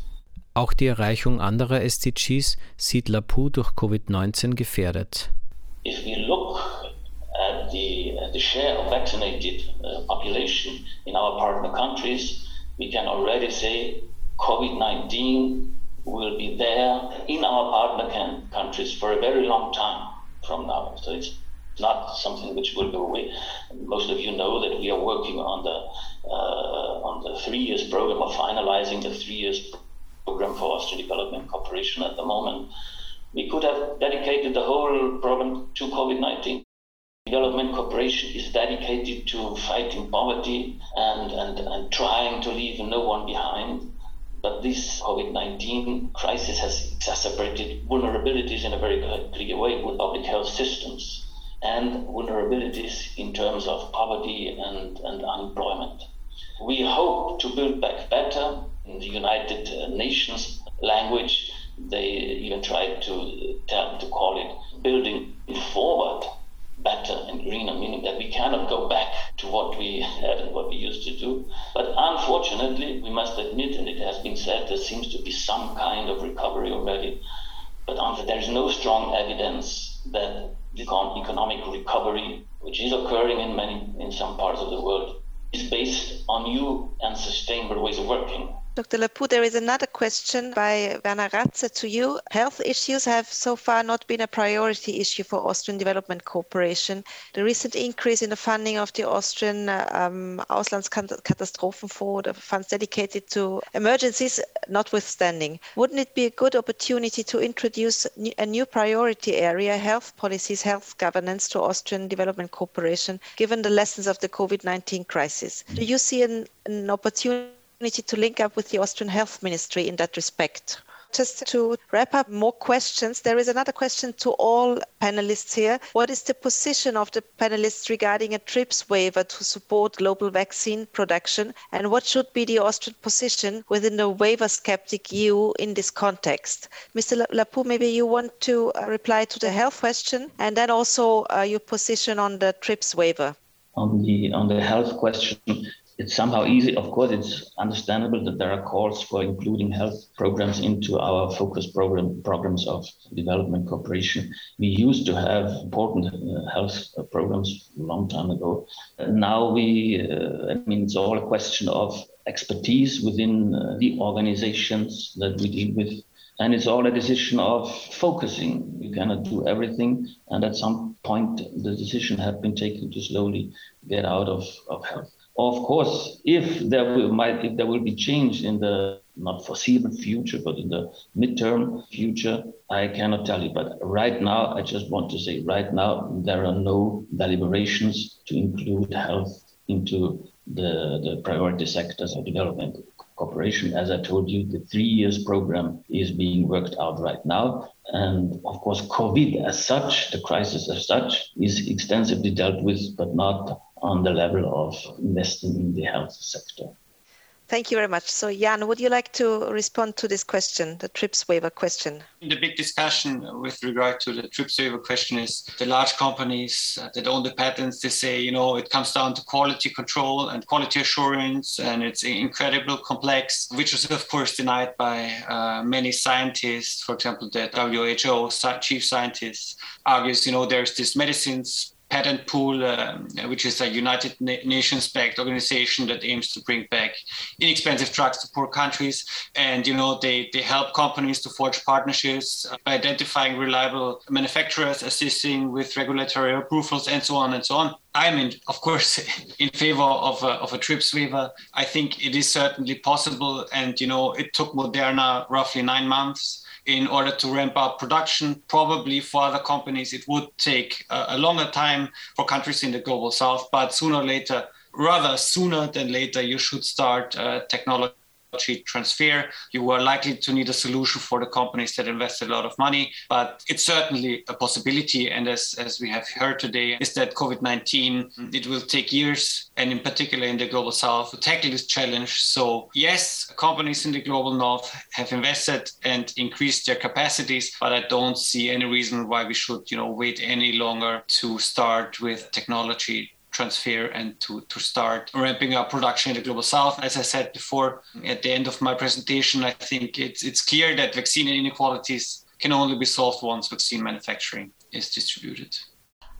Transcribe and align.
Auch 0.54 0.74
die 0.74 0.88
Erreichung 0.88 1.42
anderer 1.42 1.82
SDGs 1.82 2.58
sieht 2.76 3.08
Lapou 3.08 3.50
durch 3.50 3.70
Covid-19 3.70 4.56
gefährdet. 4.56 5.32
If 5.84 6.04
we 6.06 6.16
look 6.16 6.60
at 7.34 7.72
the, 7.72 8.18
vaccinated 8.90 9.64
uh, 9.84 10.06
population 10.08 10.86
in 11.06 11.16
our 11.16 11.38
partner 11.38 11.72
countries, 11.72 12.48
we 12.78 12.90
can 12.92 13.08
already 13.08 13.52
say 13.52 14.04
COVID-19 14.38 15.72
will 16.06 16.38
be 16.38 16.56
there 16.58 17.00
in 17.28 17.44
our 17.44 17.72
partner 17.72 18.42
countries 18.52 18.94
for 18.94 19.14
a 19.14 19.20
very 19.20 19.46
long 19.46 19.72
time 19.74 20.10
from 20.46 20.68
now. 20.68 20.96
So 21.02 21.12
it's 21.12 21.36
not 21.80 22.18
something 22.18 22.56
which 22.56 22.74
will 22.76 22.92
go 22.92 23.06
away. 23.08 23.32
Most 23.86 24.10
of 24.10 24.20
you 24.20 24.36
know 24.36 24.60
that 24.62 24.80
we 24.80 24.92
are 24.92 25.00
working 25.00 25.40
on 25.40 25.64
the 25.64 25.78
uh, 26.28 27.08
on 27.10 27.24
the 27.24 27.40
three 27.40 27.60
years 27.60 27.84
program 27.90 28.22
of 28.22 28.32
finalizing 28.34 29.02
the 29.02 29.14
three 29.14 29.36
years 29.36 29.74
program 30.40 30.58
for 30.58 30.78
Austria 30.78 31.02
Development 31.02 31.50
Cooperation 31.50 32.02
at 32.02 32.16
the 32.16 32.24
moment, 32.26 32.72
we 33.34 33.50
could 33.50 33.64
have 33.64 34.00
dedicated 34.00 34.54
the 34.54 34.64
whole 34.64 35.18
program 35.18 35.68
to 35.76 35.88
COVID 35.90 36.18
19. 36.22 36.64
Development 37.26 37.76
cooperation 37.76 38.30
is 38.34 38.54
dedicated 38.54 39.28
to 39.28 39.58
fighting 39.58 40.10
poverty 40.10 40.80
and, 40.96 41.32
and, 41.32 41.60
and 41.60 41.92
trying 41.92 42.42
to 42.42 42.52
leave 42.52 42.80
no 42.80 43.02
one 43.02 43.26
behind. 43.26 43.92
But 44.42 44.62
this 44.62 45.02
COVID 45.02 45.34
19 45.34 46.12
crisis 46.14 46.58
has 46.60 46.90
exacerbated 46.94 47.86
vulnerabilities 47.86 48.64
in 48.64 48.72
a 48.72 48.80
very 48.80 49.02
clear 49.34 49.58
way 49.58 49.84
with 49.84 49.98
public 49.98 50.26
health 50.26 50.48
systems 50.48 51.28
and 51.62 52.08
vulnerabilities 52.08 53.10
in 53.18 53.34
terms 53.34 53.68
of 53.68 53.92
poverty 53.92 54.58
and, 54.58 54.98
and 55.00 55.22
unemployment. 55.22 56.02
We 56.66 56.86
hope 56.86 57.42
to 57.42 57.54
build 57.54 57.82
back 57.82 58.10
better 58.10 58.64
in 58.90 59.00
the 59.00 59.06
United 59.06 59.92
Nations 59.92 60.62
language, 60.82 61.52
they 61.78 62.08
even 62.46 62.62
tried 62.62 63.02
to 63.04 63.60
tell, 63.68 63.98
to 64.00 64.08
call 64.08 64.34
it 64.44 64.82
building 64.84 65.34
forward 65.74 66.26
better 66.80 67.18
and 67.28 67.44
greener, 67.44 67.74
meaning 67.76 68.04
that 68.04 68.18
we 68.18 68.32
cannot 68.32 68.70
go 68.70 68.88
back 68.88 69.14
to 69.38 69.48
what 69.48 69.78
we 69.78 70.00
had 70.02 70.38
and 70.40 70.52
what 70.54 70.70
we 70.70 70.76
used 70.76 71.04
to 71.08 71.18
do. 71.18 71.46
But 71.74 71.94
unfortunately, 71.98 73.02
we 73.02 73.10
must 73.10 73.38
admit, 73.38 73.76
and 73.76 73.88
it 73.88 74.00
has 74.00 74.18
been 74.24 74.38
said, 74.38 74.68
there 74.68 74.78
seems 74.78 75.12
to 75.14 75.22
be 75.22 75.32
some 75.32 75.76
kind 75.76 76.10
of 76.10 76.24
recovery 76.24 76.72
already. 76.72 77.22
But 77.86 78.26
there 78.26 78.40
is 78.40 78.50
no 78.50 78.70
strong 78.72 79.16
evidence 79.16 80.00
that 80.12 80.52
the 80.76 80.84
economic 80.84 81.66
recovery, 81.68 82.46
which 82.62 82.80
is 82.80 82.94
occurring 82.94 83.40
in 83.40 83.56
many 83.56 83.94
in 84.00 84.12
some 84.12 84.38
parts 84.38 84.62
of 84.62 84.70
the 84.70 84.82
world, 84.82 85.22
is 85.52 85.70
based 85.70 86.24
on 86.30 86.44
new 86.44 86.92
and 87.02 87.18
sustainable 87.18 87.82
ways 87.84 87.98
of 87.98 88.06
working. 88.06 88.56
Dr. 88.80 88.98
Lapuh, 89.00 89.28
there 89.28 89.44
is 89.44 89.56
another 89.56 89.88
question 89.88 90.54
by 90.54 90.98
Werner 91.04 91.28
Raza 91.32 91.70
to 91.70 91.90
you. 91.90 92.18
Health 92.32 92.62
issues 92.64 93.04
have 93.04 93.28
so 93.28 93.58
far 93.58 93.84
not 93.84 94.08
been 94.08 94.22
a 94.22 94.28
priority 94.28 95.02
issue 95.02 95.26
for 95.26 95.46
Austrian 95.46 95.78
Development 95.78 96.24
Cooperation. 96.24 97.04
The 97.34 97.44
recent 97.44 97.76
increase 97.76 98.22
in 98.22 98.30
the 98.30 98.38
funding 98.38 98.78
of 98.78 98.94
the 98.94 99.04
Austrian 99.04 99.68
um, 99.68 100.42
Auslandskatastrophenfonds, 100.50 102.24
the 102.24 102.34
funds 102.34 102.70
dedicated 102.70 103.30
to 103.32 103.62
emergencies, 103.74 104.40
notwithstanding, 104.70 105.60
wouldn't 105.76 106.00
it 106.00 106.16
be 106.16 106.28
a 106.28 106.30
good 106.30 106.56
opportunity 106.56 107.22
to 107.22 107.40
introduce 107.40 108.08
a 108.38 108.46
new 108.46 108.66
priority 108.66 109.36
area, 109.36 109.76
health 109.76 110.16
policies, 110.16 110.62
health 110.62 110.98
governance, 110.98 111.50
to 111.50 111.60
Austrian 111.60 112.08
Development 112.08 112.50
Cooperation, 112.52 113.20
given 113.36 113.62
the 113.62 113.70
lessons 113.70 114.08
of 114.08 114.18
the 114.20 114.30
COVID 114.30 114.64
19 114.64 115.04
crisis? 115.04 115.66
Do 115.74 115.84
you 115.84 115.98
see 115.98 116.24
an, 116.24 116.48
an 116.66 116.90
opportunity? 116.90 117.59
Opportunity 117.82 118.02
to 118.02 118.20
link 118.20 118.40
up 118.42 118.58
with 118.58 118.72
the 118.72 118.78
Austrian 118.78 119.08
Health 119.08 119.42
Ministry 119.42 119.88
in 119.88 119.96
that 119.96 120.18
respect. 120.18 120.82
Just 121.14 121.48
to 121.48 121.78
wrap 121.94 122.14
up 122.14 122.28
more 122.28 122.52
questions, 122.52 123.22
there 123.22 123.38
is 123.38 123.48
another 123.48 123.72
question 123.72 124.12
to 124.18 124.32
all 124.32 124.80
panelists 125.02 125.54
here. 125.56 125.80
What 125.94 126.10
is 126.10 126.24
the 126.24 126.34
position 126.34 126.98
of 126.98 127.10
the 127.12 127.24
panelists 127.40 127.88
regarding 127.90 128.34
a 128.34 128.40
TRIPS 128.40 128.90
waiver 128.90 129.24
to 129.24 129.44
support 129.46 129.96
global 129.96 130.30
vaccine 130.30 130.88
production? 130.88 131.54
And 131.72 131.90
what 131.90 132.06
should 132.06 132.34
be 132.34 132.44
the 132.44 132.60
Austrian 132.60 132.98
position 133.02 133.64
within 133.70 133.96
the 133.96 134.10
waiver 134.10 134.50
skeptic 134.50 135.14
EU 135.14 135.54
in 135.58 135.74
this 135.74 135.90
context? 135.90 136.68
Mr. 136.94 137.26
Lapuh, 137.32 137.64
maybe 137.66 137.88
you 137.88 138.06
want 138.06 138.38
to 138.42 138.74
uh, 138.74 138.88
reply 138.90 139.24
to 139.24 139.40
the 139.40 139.52
health 139.52 139.80
question 139.80 140.30
and 140.38 140.58
then 140.58 140.70
also 140.70 141.26
uh, 141.34 141.44
your 141.48 141.62
position 141.62 142.20
on 142.20 142.40
the 142.40 142.54
TRIPS 142.60 142.94
waiver. 142.94 143.38
On 143.76 144.02
the 144.04 144.34
on 144.34 144.50
the 144.50 144.60
health 144.60 144.98
question, 144.98 145.40
it's 146.00 146.16
somehow 146.16 146.46
easy. 146.46 146.78
Of 146.78 146.92
course, 146.92 147.12
it's 147.12 147.52
understandable 147.58 148.24
that 148.24 148.38
there 148.38 148.52
are 148.52 148.64
calls 148.64 149.04
for 149.04 149.22
including 149.22 149.70
health 149.70 150.00
programs 150.18 150.62
into 150.62 150.98
our 150.98 151.30
focus 151.36 151.68
program 151.68 152.22
programs 152.24 152.66
of 152.68 152.88
development 153.14 153.68
cooperation. 153.68 154.34
We 154.58 154.68
used 154.68 155.06
to 155.08 155.16
have 155.16 155.48
important 155.62 156.06
uh, 156.08 156.50
health 156.54 156.78
programs 157.12 157.70
a 157.78 157.84
long 157.84 158.08
time 158.08 158.32
ago. 158.32 158.66
Uh, 158.98 159.08
now 159.08 159.52
we, 159.52 160.00
uh, 160.10 160.52
I 160.52 160.54
mean, 160.70 160.84
it's 160.84 160.96
all 160.96 161.18
a 161.18 161.28
question 161.28 161.68
of 161.68 162.02
expertise 162.28 163.02
within 163.02 163.54
uh, 163.54 163.76
the 163.80 164.00
organizations 164.00 165.14
that 165.20 165.40
we 165.42 165.50
deal 165.50 165.76
with. 165.76 165.92
And 166.40 166.54
it's 166.54 166.68
all 166.68 166.88
a 166.88 166.92
decision 166.92 167.42
of 167.42 167.70
focusing. 167.92 168.78
You 168.80 168.92
cannot 168.94 169.24
do 169.24 169.46
everything. 169.46 170.08
And 170.30 170.46
at 170.46 170.56
some 170.56 170.96
point, 171.04 171.42
the 171.62 171.76
decision 171.76 172.18
had 172.18 172.42
been 172.42 172.56
taken 172.56 172.90
to 172.90 173.02
slowly 173.02 173.52
get 173.90 174.06
out 174.06 174.30
of, 174.30 174.46
of 174.70 174.86
health. 174.86 175.12
Of 175.40 175.64
course, 175.64 176.22
if 176.26 176.70
there 176.70 176.84
will, 176.84 177.14
might 177.14 177.46
if 177.46 177.56
there 177.56 177.66
will 177.66 177.80
be 177.80 177.96
change 177.96 178.44
in 178.44 178.60
the 178.60 179.00
not 179.16 179.46
foreseeable 179.46 179.96
future, 179.96 180.40
but 180.44 180.58
in 180.58 180.68
the 180.68 180.92
midterm 181.16 181.88
future, 181.88 182.44
I 182.70 182.90
cannot 182.90 183.26
tell 183.26 183.42
you. 183.42 183.52
But 183.54 183.78
right 183.82 184.22
now, 184.22 184.54
I 184.54 184.64
just 184.64 184.92
want 184.92 185.10
to 185.12 185.20
say, 185.20 185.40
right 185.44 185.74
now, 185.74 186.12
there 186.26 186.44
are 186.46 186.56
no 186.56 187.06
deliberations 187.16 188.20
to 188.26 188.38
include 188.38 188.94
health 188.94 189.32
into 189.70 190.28
the, 190.46 191.00
the 191.06 191.22
priority 191.24 191.66
sectors 191.66 192.18
of 192.18 192.26
development 192.26 192.76
cooperation. 193.16 193.74
As 193.74 193.92
I 193.92 194.02
told 194.02 194.30
you, 194.30 194.46
the 194.46 194.60
three 194.72 194.92
years 195.00 195.24
program 195.24 195.86
is 195.90 196.12
being 196.12 196.50
worked 196.50 196.76
out 196.82 197.00
right 197.00 197.24
now. 197.26 197.72
And 197.94 198.34
of 198.46 198.60
course, 198.60 198.82
COVID 198.88 199.46
as 199.46 199.64
such, 199.64 200.12
the 200.12 200.20
crisis 200.20 200.70
as 200.70 200.86
such, 200.86 201.32
is 201.40 201.70
extensively 201.70 202.32
dealt 202.32 202.62
with, 202.62 202.98
but 202.98 203.16
not 203.16 203.62
on 203.82 204.04
the 204.04 204.12
level 204.12 204.46
of 204.54 205.00
investing 205.00 205.56
in 205.56 205.74
the 205.74 205.84
health 205.84 206.14
sector. 206.14 206.70
Thank 207.50 207.72
you 207.72 207.78
very 207.78 207.88
much. 207.88 208.08
So, 208.08 208.32
Jan, 208.32 208.68
would 208.68 208.80
you 208.80 208.90
like 208.90 209.12
to 209.14 209.50
respond 209.50 209.98
to 209.98 210.08
this 210.08 210.24
question, 210.24 210.78
the 210.78 210.88
TRIPS 210.88 211.28
waiver 211.28 211.50
question? 211.50 212.04
The 212.22 212.40
big 212.40 212.56
discussion 212.56 213.26
with 213.42 213.64
regard 213.64 214.00
to 214.02 214.14
the 214.14 214.28
TRIPS 214.28 214.60
waiver 214.60 214.78
question 214.78 215.18
is 215.18 215.50
the 215.58 215.66
large 215.66 215.94
companies 215.98 216.78
that 216.94 217.08
own 217.08 217.24
the 217.24 217.34
patents, 217.34 217.82
they 217.82 217.90
say, 217.90 218.20
you 218.20 218.32
know, 218.32 218.58
it 218.58 218.70
comes 218.70 218.94
down 218.94 219.16
to 219.16 219.24
quality 219.24 219.72
control 219.72 220.30
and 220.30 220.46
quality 220.46 220.82
assurance, 220.82 221.60
and 221.60 221.82
it's 221.82 222.04
incredibly 222.04 222.78
complex, 222.86 223.48
which 223.56 223.74
is, 223.74 223.90
of 223.90 224.08
course, 224.10 224.38
denied 224.38 224.78
by 224.78 225.10
uh, 225.28 225.64
many 225.64 225.92
scientists. 225.92 226.84
For 226.84 226.94
example, 226.94 227.32
the 227.34 227.50
WHO 227.52 228.30
chief 228.60 228.86
scientist 228.86 229.60
argues, 229.88 230.24
you 230.28 230.34
know, 230.34 230.46
there's 230.46 230.76
this 230.76 230.96
medicines 230.96 231.74
patent 231.90 232.28
pool, 232.28 232.64
um, 232.64 233.08
which 233.26 233.46
is 233.46 233.62
a 233.62 233.68
United 233.68 234.20
Nations-backed 234.22 235.20
organization 235.20 235.88
that 235.88 236.04
aims 236.04 236.32
to 236.34 236.42
bring 236.42 236.68
back 236.70 236.92
inexpensive 237.40 237.92
drugs 237.92 238.20
to 238.20 238.28
poor 238.34 238.48
countries. 238.48 239.06
And 239.36 239.66
you 239.68 239.76
know, 239.76 240.00
they 240.02 240.30
they 240.34 240.42
help 240.42 240.74
companies 240.74 241.22
to 241.22 241.30
forge 241.30 241.64
partnerships 241.66 242.46
by 242.66 242.74
identifying 242.74 243.38
reliable 243.38 244.02
manufacturers, 244.10 244.84
assisting 244.84 245.52
with 245.52 245.76
regulatory 245.78 246.34
approvals, 246.36 246.88
and 246.88 247.04
so 247.04 247.16
on 247.16 247.34
and 247.34 247.46
so 247.46 247.56
on. 247.56 247.76
I'm 247.96 248.18
in, 248.20 248.34
of 248.48 248.62
course, 248.62 249.00
in 249.40 249.50
favor 249.50 249.82
of 249.82 250.24
a, 250.24 250.34
of 250.44 250.54
a 250.54 250.58
TRIPS 250.58 250.94
waiver. 250.94 251.32
I 251.54 251.66
think 251.66 252.06
it 252.06 252.16
is 252.16 252.30
certainly 252.30 252.76
possible, 252.76 253.46
and 253.52 253.80
you 253.82 253.88
know, 253.88 254.14
it 254.14 254.34
took 254.34 254.54
Moderna 254.54 255.30
roughly 255.30 255.62
nine 255.62 255.88
months 255.88 256.46
in 256.66 256.88
order 256.88 257.12
to 257.12 257.34
ramp 257.34 257.54
up 257.56 257.80
production. 257.80 258.42
Probably 258.48 259.00
for 259.00 259.24
other 259.24 259.40
companies, 259.40 259.94
it 259.94 260.08
would 260.08 260.28
take 260.38 260.86
a, 260.90 261.06
a 261.10 261.18
longer 261.18 261.50
time 261.52 261.90
for 262.16 262.26
countries 262.26 262.64
in 262.64 262.72
the 262.72 262.80
global 262.80 263.12
south, 263.12 263.50
but 263.52 263.74
sooner 263.74 263.98
or 263.98 264.06
later, 264.06 264.48
rather 264.74 265.18
sooner 265.18 265.68
than 265.68 265.92
later, 265.92 266.22
you 266.22 266.38
should 266.38 266.64
start 266.64 267.18
uh, 267.18 267.42
technology 267.50 267.94
transfer. 268.38 269.26
You 269.54 269.70
are 269.72 269.82
likely 269.82 270.18
to 270.18 270.34
need 270.34 270.50
a 270.50 270.54
solution 270.54 271.02
for 271.02 271.20
the 271.20 271.26
companies 271.26 271.76
that 271.76 271.88
invested 271.88 272.30
a 272.30 272.34
lot 272.34 272.46
of 272.46 272.58
money, 272.58 272.92
but 273.10 273.44
it's 273.48 273.66
certainly 273.66 274.24
a 274.28 274.34
possibility. 274.34 275.10
And 275.12 275.28
as, 275.28 275.56
as 275.58 275.80
we 275.80 275.90
have 275.90 276.08
heard 276.10 276.40
today, 276.40 276.78
is 276.80 276.94
that 276.94 277.16
COVID 277.16 277.42
19, 277.42 278.12
mm, 278.18 278.36
it 278.36 278.48
will 278.48 278.62
take 278.62 278.92
years, 278.92 279.52
and 279.58 279.72
in 279.72 279.80
particular 279.80 280.28
in 280.28 280.38
the 280.38 280.48
global 280.48 280.72
south, 280.72 281.12
to 281.12 281.18
tackle 281.18 281.52
this 281.52 281.68
challenge. 281.68 282.22
So, 282.22 282.70
yes, 282.74 283.26
companies 283.38 283.86
in 283.86 283.92
the 283.92 284.02
global 284.02 284.34
north 284.34 284.70
have 284.92 285.12
invested 285.12 285.70
and 285.84 286.14
increased 286.18 286.66
their 286.66 286.76
capacities, 286.76 287.56
but 287.60 287.74
I 287.74 287.82
don't 287.88 288.18
see 288.18 288.50
any 288.50 288.66
reason 288.66 289.08
why 289.08 289.26
we 289.26 289.34
should, 289.34 289.70
you 289.72 289.78
know, 289.78 289.92
wait 289.92 290.20
any 290.24 290.54
longer 290.54 291.04
to 291.08 291.40
start 291.40 292.00
with 292.02 292.32
technology 292.32 293.12
transfer 293.32 293.86
and 293.86 294.20
to, 294.22 294.42
to 294.42 294.60
start 294.60 295.12
ramping 295.14 295.54
up 295.54 295.70
production 295.70 296.12
in 296.12 296.18
the 296.18 296.24
global 296.24 296.42
south. 296.42 296.80
As 296.84 296.98
I 296.98 297.02
said 297.02 297.34
before, 297.34 297.84
at 298.04 298.22
the 298.24 298.32
end 298.32 298.48
of 298.48 298.62
my 298.62 298.74
presentation, 298.74 299.44
I 299.44 299.52
think 299.52 300.00
it's, 300.00 300.24
it's 300.24 300.42
clear 300.42 300.76
that 300.76 300.96
vaccine 300.96 301.28
inequalities 301.28 302.26
can 302.40 302.52
only 302.52 302.78
be 302.78 302.86
solved 302.86 303.22
once 303.22 303.48
vaccine 303.48 303.84
manufacturing 303.84 304.52
is 304.72 304.90
distributed. 304.90 305.56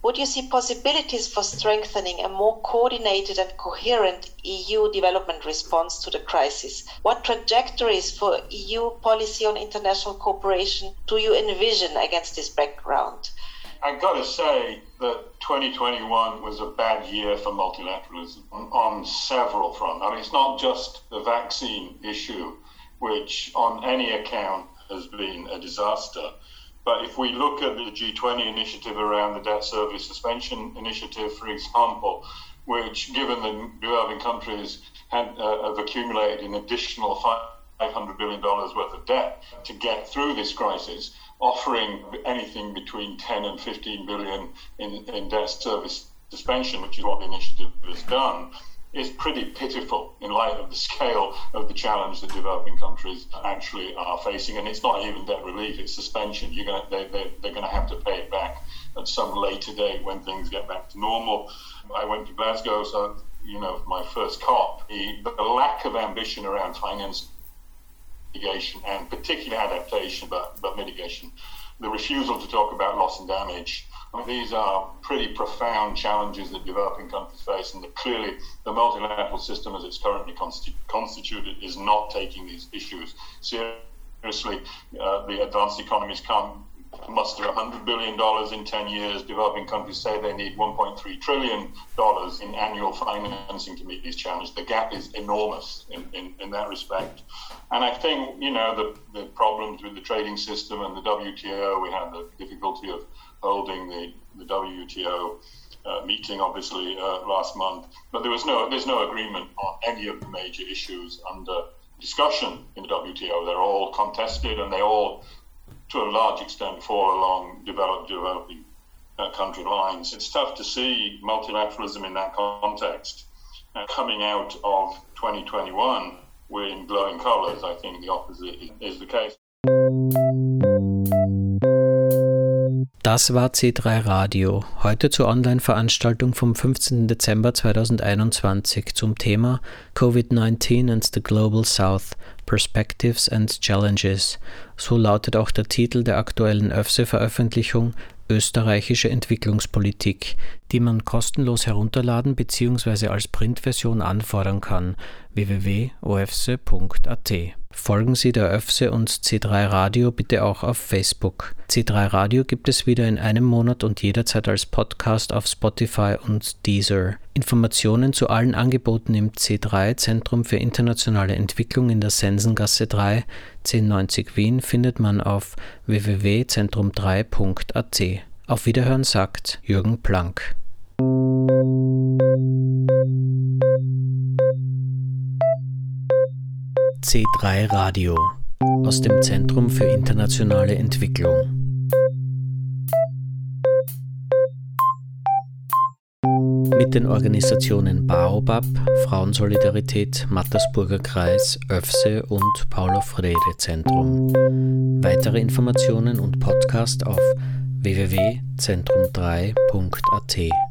Would 0.02 0.18
you 0.18 0.26
see 0.26 0.48
possibilities 0.48 1.28
for 1.28 1.44
strengthening 1.44 2.24
a 2.24 2.30
more 2.30 2.62
coordinated 2.62 3.38
and 3.38 3.58
coherent 3.58 4.32
EU 4.44 4.90
development 4.94 5.44
response 5.44 6.00
to 6.00 6.10
the 6.10 6.20
crisis? 6.20 6.86
What 7.02 7.26
trajectories 7.26 8.18
for 8.18 8.40
EU 8.50 8.92
policy 9.02 9.46
on 9.46 9.58
international 9.58 10.16
cooperation 10.16 10.96
do 11.06 11.18
you 11.18 11.36
envision 11.36 11.98
against 11.98 12.38
this 12.38 12.48
background? 12.48 13.30
I've 13.82 14.02
got 14.02 14.14
to 14.18 14.26
say 14.26 14.82
that 15.00 15.40
2021 15.40 16.42
was 16.42 16.60
a 16.60 16.68
bad 16.68 17.08
year 17.08 17.38
for 17.38 17.52
multilateralism 17.52 18.44
on, 18.52 18.64
on 18.72 19.06
several 19.06 19.74
fronts. 19.74 20.04
I 20.04 20.10
mean, 20.10 20.20
it's 20.20 20.34
not 20.34 20.60
just 20.60 21.10
the 21.10 21.22
vaccine 21.22 21.96
issue, 22.04 22.58
which 23.00 23.52
on 23.56 23.86
any 23.86 24.12
account 24.12 24.68
has 24.90 25.08
been 25.08 25.48
a 25.48 25.60
disaster. 25.60 26.32
But 26.84 27.06
if 27.06 27.18
we 27.18 27.32
look 27.32 27.62
at 27.62 27.76
the 27.76 27.92
G20 27.92 28.48
initiative 28.48 28.98
around 28.98 29.36
the 29.36 29.42
debt 29.42 29.64
service 29.64 30.06
suspension 30.06 30.74
initiative, 30.78 31.38
for 31.38 31.48
example, 31.48 32.26
which, 32.66 33.14
given 33.14 33.42
the 33.42 33.72
developing 33.80 34.20
countries 34.20 34.82
had, 35.08 35.30
uh, 35.38 35.64
have 35.64 35.80
accumulated 35.80 36.44
an 36.46 36.56
additional 36.56 37.16
$500 37.80 38.18
billion 38.18 38.42
worth 38.42 38.94
of 38.94 39.06
debt 39.06 39.44
to 39.64 39.74
get 39.74 40.08
through 40.08 40.36
this 40.36 40.52
crisis, 40.52 41.14
offering 41.40 42.04
anything 42.26 42.74
between 42.74 43.18
10 43.18 43.46
and 43.46 43.60
15 43.60 44.06
billion 44.06 44.50
in, 44.78 45.06
in 45.08 45.30
debt 45.30 45.50
service 45.50 46.10
suspension, 46.30 46.82
which 46.82 46.98
is 46.98 47.04
what 47.04 47.20
the 47.20 47.26
initiative 47.26 47.72
has 47.88 48.04
done, 48.04 48.52
is 48.92 49.10
pretty 49.10 49.46
pitiful 49.46 50.16
in 50.20 50.32
light 50.32 50.58
of 50.58 50.70
the 50.70 50.76
scale 50.76 51.36
of 51.54 51.68
the 51.68 51.74
challenge 51.74 52.22
that 52.22 52.34
developing 52.34 52.78
countries 52.78 53.28
actually 53.46 53.94
are 53.96 54.18
facing. 54.20 54.58
And 54.58 54.68
it's 54.68 54.82
not 54.82 55.06
even 55.06 55.26
debt 55.26 55.44
relief, 55.46 55.80
it's 55.80 55.94
suspension. 55.94 56.52
You're 56.52 56.66
gonna, 56.66 56.86
they, 56.90 57.08
they, 57.08 57.32
they're 57.42 57.54
going 57.54 57.66
to 57.66 57.72
have 57.72 57.88
to 57.90 57.98
pay 57.98 58.18
it 58.18 58.32
back 58.32 58.64
at 58.98 59.08
some 59.08 59.36
later 59.36 59.74
date 59.74 60.04
when 60.04 60.22
things 60.22 60.50
get 60.50 60.68
back 60.68 60.90
to 60.90 61.00
normal. 61.00 61.52
I 61.96 62.06
went 62.06 62.28
to 62.28 62.34
Glasgow, 62.34 62.84
so, 62.84 63.18
you 63.46 63.60
know, 63.60 63.84
my 63.88 64.04
first 64.04 64.42
COP, 64.42 64.88
the, 64.90 65.22
the 65.24 65.44
lack 65.44 65.86
of 65.86 65.96
ambition 65.96 66.46
around 66.46 66.76
finance 66.76 67.28
mitigation 68.34 68.82
and 68.86 69.10
particularly 69.10 69.58
adaptation, 69.58 70.28
but, 70.30 70.60
but 70.62 70.78
mitigation, 70.78 71.32
the 71.80 71.90
refusal 71.90 72.40
to 72.40 72.48
talk 72.48 72.74
about 72.74 72.98
loss 72.98 73.20
and 73.20 73.28
damage 73.28 73.88
I 74.14 74.18
mean, 74.18 74.28
these 74.28 74.54
are 74.54 74.90
pretty 75.02 75.34
profound 75.34 75.96
challenges 75.96 76.50
that 76.52 76.66
developing 76.66 77.10
countries 77.10 77.42
face, 77.42 77.74
and 77.76 77.84
that 77.84 77.94
clearly 77.96 78.38
the 78.66 78.74
multilateral 78.74 79.38
system 79.38 79.76
as 79.76 79.84
it's 79.84 80.00
currently 80.00 80.34
constitu- 80.34 80.74
constituted 80.88 81.64
is 81.64 81.78
not 81.78 82.10
taking 82.10 82.48
these 82.48 82.68
issues 82.72 83.14
seriously. 83.42 84.62
Uh, 85.00 85.26
the 85.28 85.44
advanced 85.44 85.80
economies 85.80 86.22
can't 86.22 86.58
muster 87.10 87.44
$100 87.44 87.86
billion 87.86 88.14
in 88.54 88.66
10 88.66 88.88
years. 88.88 89.24
Developing 89.24 89.66
countries 89.66 89.98
say 89.98 90.22
they 90.22 90.34
need 90.34 90.58
$1.3 90.58 91.22
trillion 91.22 91.72
in 92.42 92.56
annual 92.56 92.94
financing 92.94 93.76
to 93.78 93.86
meet 93.86 94.04
these 94.04 94.16
challenges. 94.16 94.54
The 94.54 94.64
gap 94.64 94.94
is 94.94 95.14
enormous 95.14 95.86
in, 95.90 96.06
in, 96.14 96.34
in 96.40 96.50
that 96.52 96.70
respect. 96.70 97.24
And 97.72 97.84
I 97.84 97.94
think, 97.94 98.42
you 98.42 98.52
know, 98.52 98.76
the, 98.76 99.20
the 99.20 99.26
problems 99.28 99.84
with 99.84 99.96
the 99.96 100.02
trading 100.02 100.38
system 100.38 100.82
and 100.82 100.96
the 100.96 101.02
WTO, 101.02 101.82
we 101.82 101.92
had 101.92 102.12
the 102.12 102.30
difficulty 102.38 102.90
of 102.90 103.06
holding 103.42 103.90
the, 103.90 104.14
the 104.38 104.46
WTO 104.46 105.38
uh, 105.86 106.06
meeting, 106.06 106.42
obviously, 106.42 106.98
uh, 106.98 107.28
last 107.28 107.56
month. 107.56 107.88
But 108.12 108.22
there 108.24 108.32
was 108.32 108.46
no, 108.46 108.70
there's 108.70 108.88
no 108.88 109.10
agreement 109.10 109.50
on 109.64 109.80
any 109.86 110.08
of 110.08 110.20
the 110.20 110.28
major 110.30 110.64
issues 110.64 111.22
under 111.32 111.62
discussion 112.00 112.66
in 112.76 112.84
the 112.84 112.90
WTO. 112.90 113.46
They're 113.46 113.58
all 113.58 113.92
contested 113.94 114.60
and 114.60 114.72
they 114.72 114.82
all, 114.82 115.26
to 115.90 115.98
a 115.98 116.10
large 116.10 116.42
extent, 116.42 116.84
fall 116.84 117.18
along 117.18 117.64
developed, 117.66 118.10
developing 118.10 118.64
uh, 119.18 119.32
country 119.32 119.64
lines. 119.64 120.14
It's 120.14 120.32
tough 120.32 120.56
to 120.56 120.64
see 120.64 121.20
multilateralism 121.24 122.06
in 122.06 122.14
that 122.14 122.34
context. 122.34 123.26
Uh, 123.76 123.86
coming 123.88 124.24
out 124.24 124.56
of 124.64 124.96
2021, 125.16 126.18
we're 126.50 126.68
in 126.68 126.88
glowing 126.88 127.20
colors. 127.20 127.64
I 127.64 127.76
think 127.76 128.02
the 128.02 128.10
opposite 128.12 128.56
is 128.80 129.00
the 129.00 129.06
case. 129.06 129.38
Das 133.02 133.34
war 133.34 133.52
C3 133.52 134.06
Radio, 134.06 134.66
heute 134.84 135.10
zur 135.10 135.30
Online-Veranstaltung 135.30 136.34
vom 136.34 136.54
15. 136.54 137.08
Dezember 137.08 137.54
2021 137.54 138.94
zum 138.94 139.18
Thema 139.18 139.62
Covid-19 139.96 140.92
and 140.92 141.10
the 141.14 141.24
Global 141.24 141.64
South 141.64 142.18
Perspectives 142.46 143.30
and 143.30 143.62
Challenges. 143.62 144.38
So 144.76 144.98
lautet 144.98 145.38
auch 145.38 145.50
der 145.52 145.64
Titel 145.64 146.04
der 146.04 146.18
aktuellen 146.18 146.74
ÖFSE-Veröffentlichung 146.74 147.94
Österreichische 148.30 149.10
Entwicklungspolitik, 149.10 150.36
die 150.74 150.82
man 150.82 151.06
kostenlos 151.06 151.68
herunterladen 151.68 152.36
bzw. 152.36 153.08
als 153.08 153.30
Printversion 153.30 154.02
anfordern 154.02 154.60
kann 154.60 154.98
www.ofse.at. 155.34 157.32
Folgen 157.72 158.16
Sie 158.16 158.32
der 158.32 158.54
ÖFSE 158.54 158.92
und 158.92 159.10
C3 159.10 159.68
Radio 159.68 160.12
bitte 160.12 160.44
auch 160.44 160.64
auf 160.64 160.78
Facebook. 160.78 161.54
C3 161.70 162.14
Radio 162.14 162.44
gibt 162.44 162.68
es 162.68 162.86
wieder 162.86 163.08
in 163.08 163.18
einem 163.18 163.44
Monat 163.44 163.84
und 163.84 164.02
jederzeit 164.02 164.48
als 164.48 164.66
Podcast 164.66 165.34
auf 165.34 165.48
Spotify 165.48 166.16
und 166.22 166.66
Deezer. 166.66 167.16
Informationen 167.34 168.14
zu 168.14 168.30
allen 168.30 168.56
Angeboten 168.56 169.14
im 169.14 169.32
C3 169.32 169.98
Zentrum 169.98 170.46
für 170.46 170.58
internationale 170.58 171.36
Entwicklung 171.36 171.90
in 171.90 172.02
der 172.02 172.10
Sensengasse 172.10 172.88
3 172.88 173.24
1090 173.66 174.36
Wien 174.36 174.62
findet 174.62 175.00
man 175.00 175.22
auf 175.22 175.56
www.zentrum3.at. 175.86 178.02
Auf 178.48 178.66
Wiederhören 178.66 179.04
sagt 179.04 179.60
Jürgen 179.64 180.02
Planck. 180.02 180.56
C3 187.04 187.72
Radio 187.72 188.16
aus 188.86 189.02
dem 189.02 189.22
Zentrum 189.22 189.70
für 189.70 189.86
internationale 189.86 190.76
Entwicklung. 190.76 191.36
Mit 196.78 196.94
den 196.94 197.06
Organisationen 197.06 198.06
Baobab, 198.06 198.66
Frauensolidarität, 199.06 200.28
Mattersburger 200.30 201.00
Kreis, 201.00 201.58
ÖFSE 201.72 202.26
und 202.26 202.70
Paulo 202.70 203.00
Freire 203.02 203.56
Zentrum. 203.58 204.34
Weitere 205.02 205.40
Informationen 205.40 206.20
und 206.20 206.40
Podcast 206.40 207.08
auf 207.08 207.20
www.zentrum3.at. 207.82 210.69